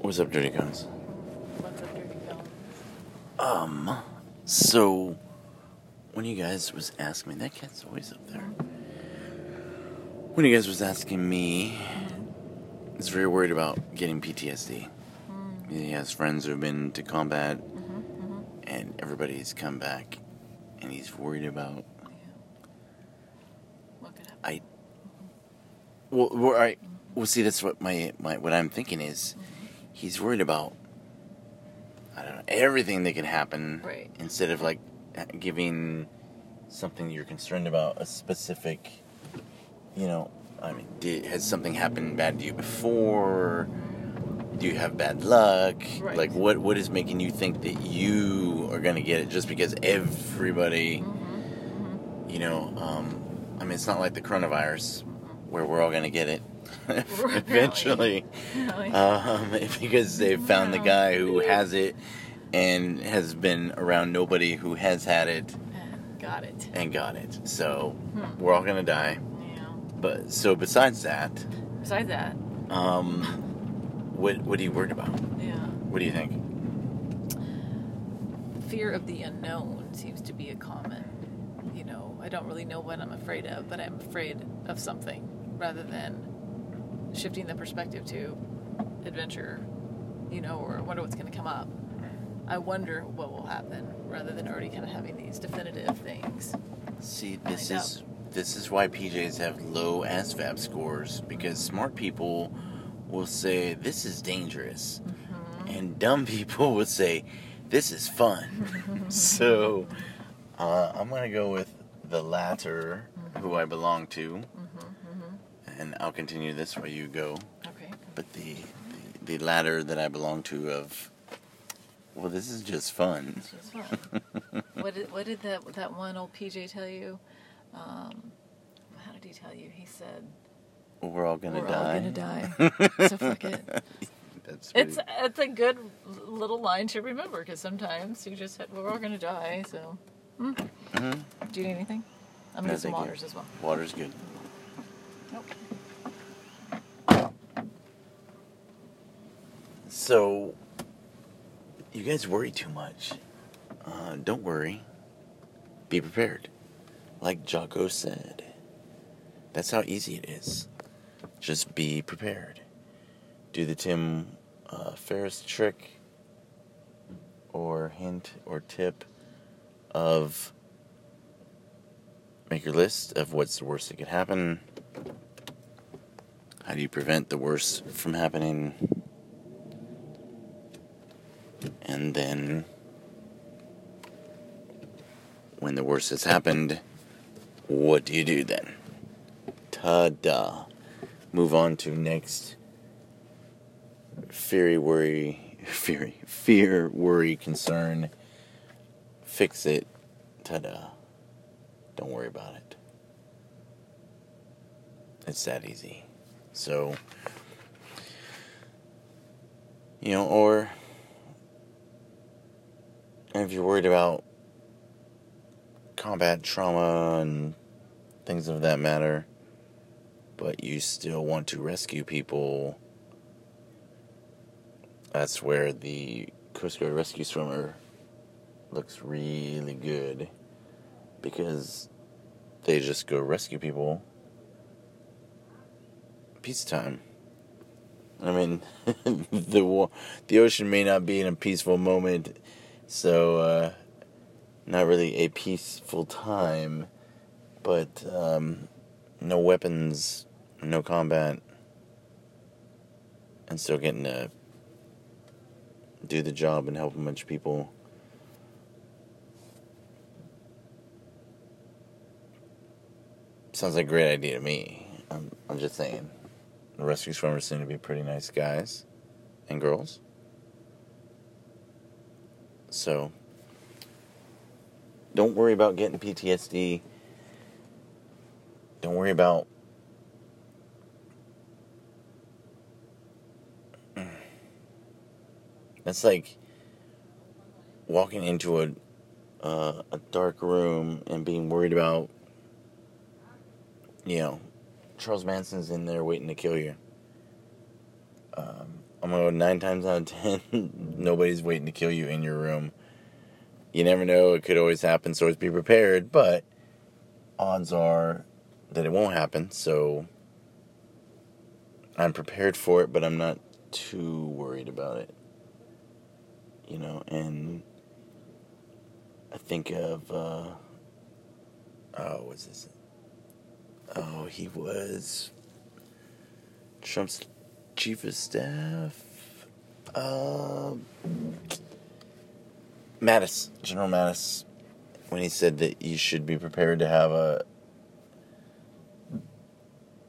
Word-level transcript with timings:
What's 0.00 0.20
up, 0.20 0.30
Dirty 0.30 0.50
Guns? 0.50 0.84
What's 1.58 1.82
up, 1.82 1.92
Dirty 1.92 2.14
Guns? 2.26 2.48
Um, 3.40 3.98
so 4.44 5.18
when 6.14 6.24
you 6.24 6.36
guys 6.36 6.72
was 6.72 6.92
asking 7.00 7.32
me, 7.32 7.38
that 7.40 7.52
cat's 7.52 7.84
always 7.84 8.12
up 8.12 8.24
there. 8.28 8.42
When 10.34 10.46
you 10.46 10.54
guys 10.54 10.68
was 10.68 10.82
asking 10.82 11.28
me, 11.28 11.76
he's 12.96 13.08
very 13.08 13.26
worried 13.26 13.50
about 13.50 13.96
getting 13.96 14.20
PTSD. 14.20 14.88
Hmm. 15.26 15.74
He 15.74 15.90
has 15.90 16.12
friends 16.12 16.44
who've 16.44 16.60
been 16.60 16.92
to 16.92 17.02
combat, 17.02 17.58
mm-hmm, 17.58 17.98
mm-hmm. 17.98 18.42
and 18.68 18.94
everybody's 19.00 19.52
come 19.52 19.80
back, 19.80 20.18
and 20.80 20.92
he's 20.92 21.18
worried 21.18 21.44
about. 21.44 21.84
What 23.98 24.14
could 24.14 24.26
happen? 24.28 24.42
I. 24.44 24.60
Well, 26.10 26.30
well, 26.32 26.52
right. 26.52 26.78
Well, 27.16 27.26
see, 27.26 27.42
that's 27.42 27.64
what 27.64 27.80
my, 27.80 28.12
my 28.20 28.36
what 28.38 28.52
I'm 28.52 28.68
thinking 28.68 29.00
is, 29.00 29.34
mm-hmm. 29.36 29.54
He's 29.98 30.20
worried 30.20 30.40
about. 30.40 30.74
I 32.16 32.22
don't 32.22 32.36
know 32.36 32.42
everything 32.46 33.02
that 33.04 33.14
could 33.14 33.24
happen, 33.24 33.82
Right. 33.84 34.10
Instead 34.18 34.50
of 34.50 34.60
like 34.60 34.78
giving 35.38 36.06
something 36.68 37.10
you're 37.10 37.24
concerned 37.24 37.66
about 37.66 38.00
a 38.00 38.06
specific. 38.06 38.90
You 39.96 40.06
know, 40.06 40.30
I 40.62 40.72
mean, 40.72 40.86
did, 41.00 41.26
has 41.26 41.44
something 41.44 41.74
happened 41.74 42.16
bad 42.16 42.38
to 42.38 42.44
you 42.44 42.52
before? 42.52 43.68
Do 44.58 44.66
you 44.66 44.76
have 44.76 44.96
bad 44.96 45.24
luck? 45.24 45.82
Right. 46.00 46.16
Like, 46.16 46.32
what 46.32 46.58
what 46.58 46.78
is 46.78 46.90
making 46.90 47.18
you 47.20 47.30
think 47.30 47.62
that 47.62 47.80
you 47.82 48.68
are 48.72 48.78
gonna 48.78 49.00
get 49.00 49.20
it 49.20 49.28
just 49.28 49.48
because 49.48 49.74
everybody? 49.82 50.98
Mm-hmm. 50.98 52.30
you 52.30 52.38
know, 52.38 52.72
um, 52.76 53.20
I 53.60 53.64
mean, 53.64 53.72
it's 53.72 53.86
not 53.86 53.98
like 53.98 54.14
the 54.14 54.20
coronavirus 54.20 55.02
where 55.48 55.64
we're 55.64 55.80
all 55.80 55.90
going 55.90 56.02
to 56.02 56.10
get 56.10 56.28
it 56.28 56.42
eventually, 56.88 58.24
Really? 58.56 58.90
um, 58.90 59.50
because 59.80 60.18
they've 60.18 60.40
found 60.40 60.72
the 60.74 60.78
guy 60.78 61.16
who 61.18 61.38
has 61.40 61.72
it 61.72 61.96
and 62.52 63.00
has 63.00 63.34
been 63.34 63.72
around 63.76 64.12
nobody 64.12 64.54
who 64.54 64.74
has 64.74 65.04
had 65.04 65.28
it 65.28 65.54
And 65.74 66.18
got 66.18 66.44
it. 66.44 66.68
and 66.72 66.92
got 66.92 67.16
it. 67.16 67.40
So 67.44 67.90
Hmm. 68.14 68.42
we're 68.42 68.52
all 68.54 68.62
going 68.62 68.76
to 68.76 68.82
die. 68.82 69.18
Yeah. 69.54 69.64
But 70.00 70.32
so 70.32 70.54
besides 70.56 71.02
that, 71.02 71.32
Besides 71.80 72.08
that, 72.08 72.36
um, 72.70 73.22
what 74.16 74.38
what 74.42 74.58
are 74.58 74.62
you 74.62 74.72
worried 74.72 74.92
about? 74.92 75.10
yeah, 75.40 75.54
What 75.90 75.98
do 76.00 76.04
you 76.04 76.12
think? 76.12 76.32
fear 78.68 78.90
of 78.92 79.06
the 79.06 79.22
unknown 79.22 79.88
seems 79.92 80.20
to 80.22 80.32
be 80.32 80.50
a 80.50 80.54
common. 80.54 81.02
You 81.74 81.84
know, 81.84 82.18
I 82.22 82.28
don't 82.28 82.46
really 82.46 82.64
know 82.64 82.80
what 82.80 83.00
I'm 83.00 83.12
afraid 83.12 83.46
of, 83.46 83.68
but 83.70 83.80
I'm 83.80 83.94
afraid 84.00 84.44
of 84.66 84.78
something 84.78 85.26
rather 85.56 85.82
than 85.82 86.27
shifting 87.18 87.46
the 87.46 87.54
perspective 87.54 88.04
to 88.06 88.36
adventure. 89.04 89.66
You 90.30 90.40
know, 90.40 90.58
or 90.58 90.78
I 90.78 90.80
wonder 90.82 91.02
what's 91.02 91.14
going 91.14 91.30
to 91.30 91.36
come 91.36 91.46
up. 91.46 91.68
I 92.46 92.56
wonder 92.56 93.02
what 93.02 93.30
will 93.30 93.46
happen 93.46 93.86
rather 94.06 94.32
than 94.32 94.48
already 94.48 94.70
kind 94.70 94.82
of 94.82 94.90
having 94.90 95.16
these 95.16 95.38
definitive 95.38 95.98
things. 95.98 96.54
See, 97.00 97.38
this 97.44 97.70
is 97.70 98.02
this 98.30 98.56
is 98.56 98.70
why 98.70 98.88
PJs 98.88 99.38
have 99.38 99.60
low 99.60 100.02
ASVAB 100.02 100.58
scores 100.58 101.20
because 101.22 101.58
smart 101.58 101.94
people 101.94 102.54
will 103.08 103.26
say 103.26 103.74
this 103.74 104.04
is 104.04 104.22
dangerous, 104.22 105.00
and 105.66 105.98
dumb 105.98 106.24
people 106.24 106.74
will 106.74 106.86
say 106.86 107.24
this 107.68 107.92
is 107.92 108.08
fun. 108.08 109.04
so 109.08 109.86
uh, 110.58 110.92
I'm 110.94 111.10
gonna 111.10 111.30
go 111.30 111.50
with 111.50 111.72
the 112.08 112.22
latter, 112.22 113.08
who 113.40 113.54
I 113.54 113.66
belong 113.66 114.06
to, 114.08 114.42
and 115.78 115.94
I'll 116.00 116.12
continue 116.12 116.52
this 116.52 116.76
while 116.76 116.86
you 116.88 117.06
go. 117.06 117.36
Okay. 117.66 117.90
But 118.14 118.32
the 118.32 118.56
the, 119.22 119.36
the 119.38 119.44
latter 119.44 119.82
that 119.84 119.98
I 119.98 120.08
belong 120.08 120.42
to 120.44 120.70
of 120.70 121.10
well, 122.14 122.28
this 122.28 122.50
is 122.50 122.62
just 122.62 122.92
fun. 122.92 123.34
It's 123.36 123.50
just 123.50 123.72
fun. 123.72 124.62
what 124.74 124.94
did 124.94 125.10
what 125.12 125.26
did 125.26 125.40
that 125.42 125.64
that 125.74 125.96
one 125.96 126.16
old 126.16 126.32
PJ 126.34 126.70
tell 126.72 126.88
you? 126.88 127.18
Um, 127.74 128.32
how 129.04 129.12
did 129.12 129.24
he 129.24 129.32
tell 129.32 129.54
you? 129.54 129.68
He 129.72 129.86
said, 129.86 130.26
We're 131.00 131.26
all 131.26 131.36
gonna 131.36 131.60
die. 131.60 131.68
"We're 131.68 131.76
all 131.76 131.94
gonna 131.94 132.10
die." 132.98 133.08
so 133.08 133.16
fuck 133.16 133.44
it. 133.44 133.64
That's 134.44 134.72
It's 134.74 134.96
pretty- 134.96 135.10
it's 135.20 135.38
a 135.38 135.46
good 135.46 135.76
little 136.06 136.60
line 136.60 136.86
to 136.88 137.02
remember 137.02 137.40
because 137.40 137.60
sometimes 137.60 138.26
you 138.26 138.34
just 138.34 138.56
said, 138.56 138.66
"We're 138.72 138.88
all 138.90 138.98
gonna 138.98 139.18
die." 139.18 139.62
So, 139.70 139.98
mm. 140.40 140.56
Mhm. 140.94 141.20
do 141.52 141.60
you 141.60 141.66
need 141.68 141.74
anything? 141.74 142.02
I'm 142.54 142.62
gonna 142.64 142.68
No, 142.68 142.72
get 142.72 142.80
some 142.80 142.90
thank 142.92 143.02
you. 143.04 143.08
waters 143.10 143.22
as 143.22 143.34
well. 143.34 143.44
Water's 143.62 143.92
good. 143.92 144.10
Nope. 145.32 145.44
So, 150.08 150.54
you 151.92 152.02
guys 152.02 152.26
worry 152.26 152.50
too 152.50 152.70
much. 152.70 153.12
Uh, 153.84 154.16
don't 154.16 154.42
worry. 154.42 154.80
Be 155.90 156.00
prepared. 156.00 156.48
Like 157.20 157.44
Jocko 157.44 157.88
said. 157.88 158.42
That's 159.52 159.70
how 159.70 159.82
easy 159.84 160.14
it 160.14 160.30
is. 160.30 160.66
Just 161.40 161.74
be 161.74 162.00
prepared. 162.00 162.62
Do 163.52 163.66
the 163.66 163.74
Tim 163.74 164.28
uh, 164.70 164.92
Ferriss 164.92 165.42
trick 165.42 166.00
or 167.52 167.90
hint 167.90 168.32
or 168.46 168.60
tip 168.60 169.04
of 169.90 170.54
make 172.50 172.64
your 172.64 172.72
list 172.72 173.18
of 173.18 173.34
what's 173.34 173.58
the 173.58 173.66
worst 173.66 173.90
that 173.90 173.98
could 173.98 174.08
happen. 174.08 174.60
How 176.64 176.72
do 176.72 176.80
you 176.80 176.88
prevent 176.88 177.28
the 177.28 177.36
worst 177.36 177.84
from 177.88 178.14
happening? 178.14 178.97
And 181.98 182.14
then, 182.14 182.64
when 185.58 185.74
the 185.74 185.82
worst 185.82 186.10
has 186.10 186.22
happened, 186.22 186.78
what 187.66 188.04
do 188.04 188.14
you 188.14 188.24
do 188.24 188.44
then? 188.44 188.76
Ta 189.72 190.10
da. 190.10 190.66
Move 191.32 191.52
on 191.52 191.76
to 191.78 191.90
next. 191.90 192.54
Fear, 194.28 194.80
worry, 194.80 195.56
fear, 195.64 196.12
fear, 196.24 196.88
worry, 196.88 197.34
concern. 197.34 198.10
Fix 199.24 199.66
it. 199.66 199.84
Ta 200.44 200.58
da. 200.58 200.90
Don't 201.96 202.12
worry 202.12 202.28
about 202.28 202.54
it. 202.54 202.76
It's 205.26 205.44
that 205.46 205.68
easy. 205.68 206.04
So, 206.52 206.94
you 210.00 210.12
know, 210.12 210.28
or 210.28 210.70
if 213.44 213.52
you're 213.52 213.64
worried 213.64 213.86
about 213.86 214.24
combat 215.96 216.42
trauma 216.42 217.20
and 217.20 217.54
things 218.24 218.48
of 218.48 218.60
that 218.62 218.78
matter, 218.78 219.26
but 220.36 220.62
you 220.62 220.80
still 220.80 221.24
want 221.24 221.46
to 221.48 221.60
rescue 221.60 222.04
people, 222.04 222.78
that's 225.12 225.42
where 225.42 225.72
the 225.72 226.28
Coast 226.54 226.80
Guard 226.80 226.92
rescue 226.92 227.24
swimmer 227.24 227.76
looks 228.70 229.02
really 229.02 229.74
good 229.74 230.28
because 231.22 231.88
they 232.64 232.80
just 232.80 233.06
go 233.06 233.20
rescue 233.20 233.58
people. 233.58 234.02
Peacetime. 236.42 237.00
I 238.22 238.32
mean, 238.32 238.62
the 239.04 239.88
the 240.26 240.38
ocean 240.38 240.70
may 240.70 240.84
not 240.84 241.06
be 241.06 241.20
in 241.20 241.26
a 241.26 241.34
peaceful 241.34 241.78
moment, 241.78 242.36
so 242.88 243.36
uh, 243.36 243.72
not 244.66 244.86
really 244.86 245.16
a 245.16 245.28
peaceful 245.28 246.06
time, 246.06 246.86
but 247.62 248.04
um, 248.10 248.66
no 249.20 249.38
weapons, 249.38 250.26
no 250.62 250.82
combat, 250.82 251.38
and 253.46 253.60
still 253.60 253.76
getting 253.76 254.04
to 254.04 254.30
do 256.06 256.22
the 256.22 256.32
job 256.32 256.66
and 256.66 256.76
help 256.78 256.96
a 256.96 256.98
bunch 256.98 257.22
of 257.22 257.28
people. 257.28 257.70
Sounds 263.52 263.74
like 263.74 263.86
a 263.86 263.88
great 263.88 264.10
idea 264.10 264.38
to 264.38 264.40
me. 264.40 265.04
I'm, 265.10 265.30
I'm 265.50 265.58
just 265.58 265.74
saying. 265.74 266.08
The 266.78 266.84
rescue 266.84 267.12
swimmers 267.12 267.44
seem 267.44 267.58
to 267.58 267.66
be 267.66 267.76
pretty 267.76 268.02
nice 268.02 268.30
guys 268.30 268.86
and 269.50 269.60
girls. 269.60 270.00
So, 272.70 273.12
don't 275.14 275.34
worry 275.34 275.52
about 275.52 275.76
getting 275.76 275.98
PTSD. 275.98 276.80
Don't 278.80 278.94
worry 278.94 279.10
about. 279.10 279.46
That's 285.84 286.04
like 286.04 286.36
walking 287.86 288.22
into 288.22 288.60
a 288.60 288.70
uh, 289.42 289.82
a 289.92 289.98
dark 290.10 290.42
room 290.42 291.02
and 291.06 291.24
being 291.24 291.48
worried 291.48 291.72
about, 291.72 292.10
you 294.04 294.18
know, 294.18 294.40
Charles 294.98 295.24
Manson's 295.24 295.70
in 295.70 295.84
there 295.84 296.04
waiting 296.04 296.28
to 296.28 296.34
kill 296.34 296.58
you. 296.58 296.74
Um, 298.36 298.80
I'm 299.08 299.12
gonna 299.12 299.24
go 299.24 299.30
nine 299.30 299.58
times 299.58 299.86
out 299.86 300.02
of 300.02 300.04
ten. 300.04 300.42
nobody's 300.98 301.42
waiting 301.42 301.64
to 301.64 301.72
kill 301.72 301.90
you 301.90 302.08
in 302.08 302.22
your 302.22 302.36
room. 302.36 302.72
You 303.72 303.82
never 303.82 304.04
know; 304.04 304.34
it 304.34 304.42
could 304.42 304.58
always 304.58 304.82
happen. 304.82 305.14
So 305.14 305.24
always 305.24 305.36
be 305.36 305.50
prepared. 305.50 306.12
But 306.12 306.44
odds 307.38 307.72
are 307.72 308.26
that 308.70 308.84
it 308.84 308.92
won't 308.92 309.14
happen. 309.14 309.50
So 309.50 310.06
I'm 311.96 312.12
prepared 312.12 312.54
for 312.54 312.82
it, 312.82 312.92
but 312.92 313.02
I'm 313.02 313.16
not 313.16 313.38
too 313.70 314.26
worried 314.26 314.68
about 314.68 314.98
it. 314.98 315.14
You 316.68 316.78
know, 316.78 317.02
and 317.08 317.62
I 319.32 319.38
think 319.38 319.70
of 319.70 320.10
uh, 320.12 320.50
oh, 321.96 322.22
what's 322.24 322.44
this? 322.44 322.68
Oh, 323.96 324.26
he 324.26 324.48
was 324.48 325.30
Trump's 326.82 327.22
chief 327.78 328.02
of 328.02 328.14
staff. 328.14 329.04
Um, 329.94 330.84
Mattis, 333.00 333.50
General 333.62 333.88
Mattis, 333.88 334.44
when 335.08 335.22
he 335.22 335.28
said 335.28 335.58
that 335.58 335.80
you 335.80 335.96
should 335.96 336.26
be 336.26 336.36
prepared 336.36 336.80
to 336.80 336.88
have 336.88 337.12
a 337.12 337.44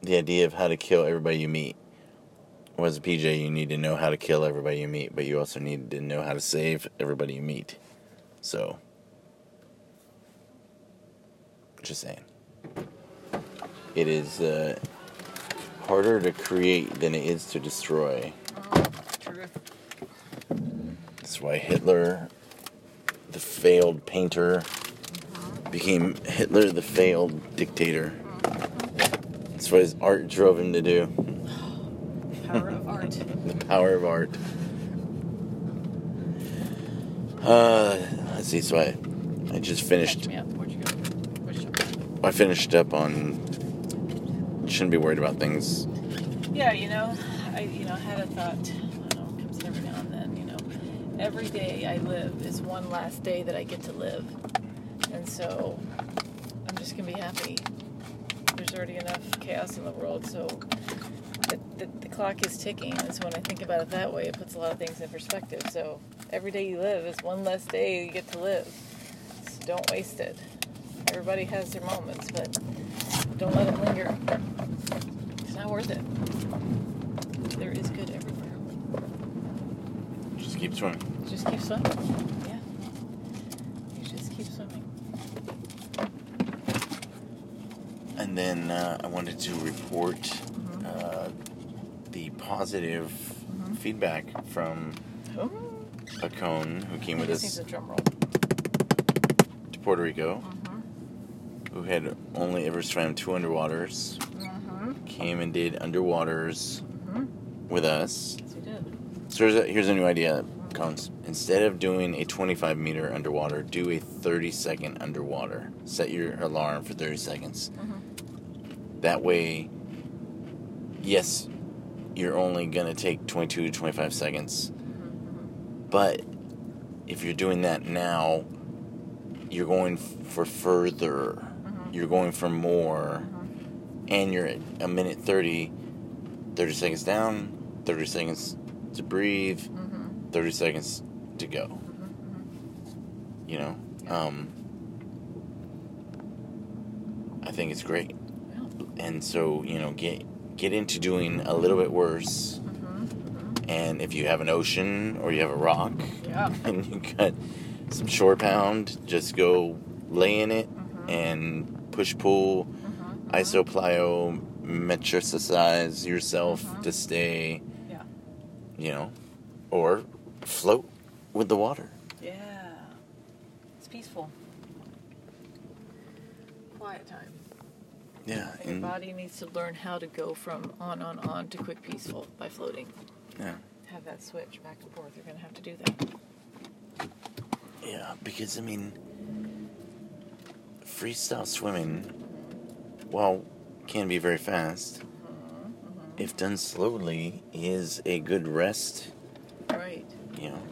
the 0.02 0.16
idea 0.16 0.46
of 0.46 0.54
how 0.54 0.66
to 0.66 0.76
kill 0.76 1.04
everybody 1.04 1.38
you 1.38 1.48
meet. 1.48 1.76
Was 2.76 2.96
a 2.96 3.00
PJ, 3.00 3.38
you 3.38 3.50
need 3.50 3.68
to 3.68 3.76
know 3.76 3.94
how 3.94 4.08
to 4.08 4.16
kill 4.16 4.44
everybody 4.44 4.80
you 4.80 4.88
meet, 4.88 5.14
but 5.14 5.26
you 5.26 5.38
also 5.38 5.60
need 5.60 5.90
to 5.90 6.00
know 6.00 6.22
how 6.22 6.32
to 6.32 6.40
save 6.40 6.88
everybody 6.98 7.34
you 7.34 7.42
meet. 7.42 7.78
So, 8.40 8.78
just 11.82 12.00
saying. 12.00 12.24
It 13.94 14.08
is 14.08 14.40
uh, 14.40 14.78
harder 15.86 16.20
to 16.20 16.32
create 16.32 17.00
than 17.00 17.14
it 17.14 17.24
is 17.24 17.46
to 17.46 17.60
destroy. 17.60 18.32
That's 21.16 21.40
why 21.40 21.58
Hitler, 21.58 22.28
the 23.30 23.38
failed 23.38 24.06
painter, 24.06 24.62
became 25.70 26.16
Hitler, 26.24 26.70
the 26.70 26.82
failed 26.82 27.56
dictator. 27.56 28.12
That's 29.50 29.70
what 29.70 29.80
his 29.80 29.94
art 30.00 30.28
drove 30.28 30.58
him 30.58 30.72
to 30.72 30.82
do. 30.82 31.06
Power 32.46 32.68
of 32.70 32.88
art. 32.88 33.10
The 33.46 33.64
power 33.66 33.94
of 33.94 34.04
art. 34.04 34.30
Uh, 37.42 37.98
let's 38.34 38.48
see. 38.48 38.60
So 38.60 38.76
I, 38.78 38.96
I 39.54 39.58
just 39.60 39.82
finished. 39.82 40.28
me 40.28 40.36
up. 40.36 40.46
Where'd 40.46 40.70
you 40.70 40.78
go? 40.78 40.90
Where'd 41.42 41.56
you 41.56 41.70
go? 41.70 41.84
I 42.22 42.32
finished 42.32 42.74
up 42.74 42.92
on. 42.92 43.49
Shouldn't 44.70 44.92
be 44.92 44.98
worried 44.98 45.18
about 45.18 45.36
things. 45.36 45.88
Yeah, 46.52 46.70
you 46.70 46.88
know, 46.88 47.12
I 47.56 47.62
you 47.62 47.84
know 47.84 47.96
had 47.96 48.20
a 48.20 48.26
thought. 48.28 48.54
Comes 49.12 49.64
every 49.64 49.82
now 49.82 49.98
and 49.98 50.12
then. 50.12 50.36
You 50.36 50.44
know, 50.44 50.56
every 51.18 51.48
day 51.48 51.86
I 51.86 51.96
live 51.98 52.46
is 52.46 52.62
one 52.62 52.88
last 52.88 53.24
day 53.24 53.42
that 53.42 53.56
I 53.56 53.64
get 53.64 53.82
to 53.82 53.92
live, 53.92 54.24
and 55.12 55.28
so 55.28 55.76
I'm 56.68 56.76
just 56.76 56.96
gonna 56.96 57.12
be 57.12 57.18
happy. 57.20 57.58
There's 58.54 58.72
already 58.72 58.96
enough 58.96 59.40
chaos 59.40 59.76
in 59.76 59.84
the 59.84 59.90
world, 59.90 60.24
so 60.24 60.46
the, 61.48 61.58
the, 61.78 61.86
the 62.02 62.08
clock 62.08 62.46
is 62.46 62.56
ticking. 62.56 62.96
And 62.96 63.12
so 63.12 63.24
when 63.24 63.34
I 63.34 63.40
think 63.40 63.62
about 63.62 63.80
it 63.80 63.90
that 63.90 64.14
way, 64.14 64.26
it 64.26 64.38
puts 64.38 64.54
a 64.54 64.58
lot 64.60 64.70
of 64.70 64.78
things 64.78 65.00
in 65.00 65.08
perspective. 65.08 65.62
So 65.72 66.00
every 66.32 66.52
day 66.52 66.68
you 66.68 66.78
live 66.78 67.06
is 67.06 67.16
one 67.22 67.42
less 67.42 67.64
day 67.64 68.04
you 68.04 68.12
get 68.12 68.30
to 68.32 68.38
live. 68.38 68.72
So 69.50 69.66
don't 69.66 69.90
waste 69.90 70.20
it. 70.20 70.38
Everybody 71.08 71.42
has 71.44 71.72
their 71.72 71.82
moments, 71.82 72.30
but 72.30 72.56
don't 73.36 73.54
let 73.56 73.66
it 73.66 73.80
linger. 73.80 74.16
Not 75.70 75.76
worth 75.76 75.90
it. 75.90 77.60
There 77.60 77.70
is 77.70 77.88
good 77.90 78.10
everywhere. 78.10 78.50
Just 80.36 80.58
keep 80.58 80.74
swimming. 80.74 81.00
Just 81.28 81.46
keep 81.46 81.60
swimming. 81.60 81.86
Yeah. 82.44 82.58
You 83.96 84.04
just 84.04 84.32
keep 84.36 84.46
swimming. 84.46 84.82
And 88.18 88.36
then 88.36 88.72
uh, 88.72 88.98
I 89.04 89.06
wanted 89.06 89.38
to 89.38 89.54
report 89.60 90.40
uh, 90.84 91.28
the 92.10 92.30
positive 92.30 93.12
feedback 93.78 94.44
from 94.48 94.92
Oh, 95.38 95.52
a 96.20 96.28
cone 96.28 96.82
who 96.90 96.98
came 96.98 97.20
with 97.20 97.30
us 97.30 97.58
a 97.58 97.62
drum 97.62 97.86
roll. 97.86 97.96
to 99.70 99.78
Puerto 99.84 100.02
Rico, 100.02 100.42
who 101.72 101.84
had 101.84 102.16
only 102.34 102.66
ever 102.66 102.82
swam 102.82 103.14
two 103.14 103.30
underwaters, 103.30 104.18
Mm-hmm. 104.18 104.29
Came 105.20 105.40
and 105.40 105.52
did 105.52 105.74
underwaters 105.74 106.80
mm-hmm. 106.80 107.68
with 107.68 107.84
us. 107.84 108.36
Yes, 108.40 108.54
you 108.54 108.62
did. 108.62 108.96
So 109.28 109.44
here's 109.44 109.54
a, 109.54 109.62
here's 109.64 109.88
a 109.88 109.94
new 109.94 110.06
idea, 110.06 110.44
cones. 110.74 111.10
Instead 111.24 111.62
of 111.62 111.78
doing 111.78 112.14
a 112.16 112.24
25 112.24 112.78
meter 112.78 113.12
underwater, 113.12 113.62
do 113.62 113.90
a 113.90 113.98
30 113.98 114.50
second 114.50 114.98
underwater. 115.00 115.70
Set 115.84 116.10
your 116.10 116.34
alarm 116.40 116.84
for 116.84 116.94
30 116.94 117.16
seconds. 117.16 117.70
Mm-hmm. 117.70 119.00
That 119.00 119.22
way, 119.22 119.68
yes, 121.02 121.48
you're 122.14 122.36
only 122.36 122.66
gonna 122.66 122.94
take 122.94 123.26
22 123.26 123.64
to 123.64 123.70
25 123.70 124.12
seconds. 124.12 124.70
Mm-hmm, 124.70 125.88
but 125.90 126.22
if 127.06 127.24
you're 127.24 127.34
doing 127.34 127.62
that 127.62 127.84
now, 127.84 128.44
you're 129.50 129.66
going 129.66 129.94
f- 129.94 130.26
for 130.28 130.44
further. 130.44 131.46
You're 131.92 132.06
going 132.06 132.32
for 132.32 132.48
more. 132.48 133.28
And 134.10 134.32
you're 134.32 134.46
at 134.46 134.58
a 134.80 134.88
minute 134.88 135.18
30, 135.18 135.72
30 136.56 136.72
seconds 136.72 137.04
down, 137.04 137.82
30 137.84 138.06
seconds 138.06 138.56
to 138.94 139.02
breathe, 139.02 139.60
mm-hmm. 139.60 140.30
30 140.30 140.50
seconds 140.50 141.02
to 141.38 141.46
go. 141.46 141.66
Mm-hmm, 141.66 142.02
mm-hmm. 142.88 143.48
You 143.48 143.58
know? 143.58 143.76
Um, 144.08 144.48
I 147.44 147.52
think 147.52 147.72
it's 147.72 147.82
great. 147.82 148.14
Yeah. 148.50 149.04
And 149.04 149.24
so, 149.24 149.62
you 149.62 149.78
know, 149.78 149.92
get 149.92 150.24
get 150.56 150.72
into 150.72 150.98
doing 150.98 151.40
a 151.40 151.54
little 151.54 151.78
bit 151.78 151.90
worse. 151.90 152.60
And 153.66 154.02
if 154.02 154.12
you 154.12 154.26
have 154.26 154.40
an 154.40 154.48
ocean 154.48 155.18
or 155.22 155.32
you 155.32 155.40
have 155.40 155.50
a 155.50 155.56
rock 155.56 155.92
Yeah. 156.28 156.52
and 156.64 156.84
you 156.86 157.00
got 157.14 157.34
some 157.90 158.06
shore 158.06 158.36
pound, 158.36 158.98
just 159.06 159.36
go 159.36 159.78
lay 160.08 160.40
in 160.40 160.50
it 160.50 160.68
and 161.08 161.90
push 161.92 162.16
pull, 162.16 162.68
isoplyo, 163.32 164.40
metricize 164.62 166.06
yourself 166.06 166.64
uh-huh. 166.64 166.82
to 166.82 166.92
stay, 166.92 167.62
Yeah. 167.90 168.02
you 168.78 168.92
know, 168.92 169.12
or 169.70 170.02
float 170.42 170.88
with 171.32 171.48
the 171.48 171.56
water. 171.56 171.90
Yeah. 172.22 172.34
It's 173.78 173.88
peaceful. 173.88 174.30
Quiet 176.78 177.06
time. 177.06 177.32
Yeah. 178.26 178.54
Your 178.64 178.80
body 178.80 179.12
needs 179.12 179.38
to 179.38 179.46
learn 179.46 179.74
how 179.74 179.98
to 179.98 180.06
go 180.06 180.34
from 180.34 180.72
on, 180.80 181.02
on, 181.02 181.18
on 181.20 181.48
to 181.48 181.58
quick, 181.58 181.82
peaceful 181.82 182.26
by 182.38 182.48
floating. 182.48 182.86
yeah. 183.38 183.54
Have 183.86 184.04
that 184.04 184.22
switch 184.22 184.60
back 184.62 184.76
and 184.82 184.92
forth. 184.92 185.10
You're 185.16 185.24
going 185.24 185.36
to 185.36 185.42
have 185.42 185.54
to 185.54 185.62
do 185.62 185.76
that. 185.84 187.08
Yeah, 187.84 188.12
because 188.22 188.56
I 188.56 188.60
mean, 188.60 188.92
freestyle 190.84 191.44
swimming, 191.44 192.12
while 193.10 193.44
can 193.86 194.08
be 194.08 194.18
very 194.18 194.38
fast, 194.38 195.02
if 196.16 196.36
done 196.36 196.56
slowly, 196.56 197.42
is 197.52 198.00
a 198.04 198.20
good 198.20 198.46
rest. 198.46 199.08
Right. 199.70 200.04
You 200.38 200.50
know. 200.50 200.62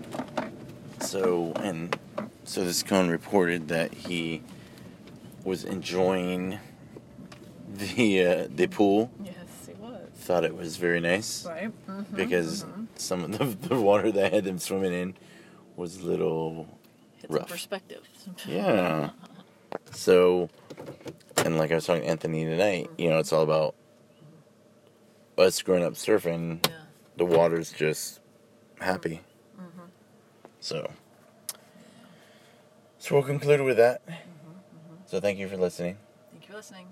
So 1.01 1.53
and 1.57 1.97
so, 2.45 2.65
this 2.65 2.83
cone 2.83 3.09
reported 3.11 3.69
that 3.69 3.93
he 3.93 4.43
was 5.45 5.65
enjoying 5.65 6.59
the 7.69 8.25
uh, 8.27 8.49
the 8.55 8.67
pool. 8.67 9.11
Yes, 9.23 9.35
it 9.69 9.77
was. 9.79 10.09
Thought 10.17 10.45
it 10.45 10.57
was 10.57 10.77
very 10.77 11.01
nice 11.01 11.45
Right. 11.47 11.71
Mm-hmm. 11.87 12.17
because 12.17 12.65
some 12.97 13.25
of 13.25 13.39
the, 13.39 13.45
the 13.69 13.81
water 13.81 14.11
that 14.13 14.33
had 14.33 14.45
them 14.45 14.59
swimming 14.59 14.93
in 14.93 15.15
was 15.77 15.99
a 15.99 16.07
little 16.07 16.67
It's 17.23 17.33
a 17.33 17.39
rough. 17.39 17.49
perspective. 17.49 18.03
Yeah. 18.47 19.11
So, 19.93 20.49
and 21.49 21.59
like 21.59 21.73
I 21.73 21.77
was 21.77 21.87
talking 21.87 22.03
to 22.03 22.09
Anthony 22.09 22.45
tonight, 22.45 22.91
you 22.99 23.09
know, 23.09 23.19
it's 23.19 23.33
all 23.33 23.43
about 23.43 23.75
us 25.37 25.61
growing 25.63 25.83
up 25.83 25.95
surfing. 25.95 26.67
Yeah. 26.69 26.75
The 27.17 27.25
water's 27.25 27.73
just 27.73 28.21
happy. 28.81 29.23
Mm-hmm. 29.59 29.87
So, 30.61 30.91
so 32.99 33.15
we'll 33.15 33.25
conclude 33.25 33.63
with 33.63 33.79
that. 33.79 34.07
Mm-hmm, 34.07 34.97
So 35.07 35.21
thank 35.21 35.39
you 35.39 35.49
for 35.49 35.57
listening. 35.57 35.97
Thank 36.31 36.45
you 36.45 36.51
for 36.51 36.57
listening. 36.59 36.87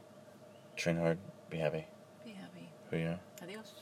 Train 0.74 0.96
hard, 0.96 1.18
be 1.50 1.58
happy. 1.58 1.86
Be 2.24 2.32
happy. 2.32 2.70
Who 2.90 2.96
you 2.96 3.08
are. 3.08 3.20
Adios. 3.42 3.75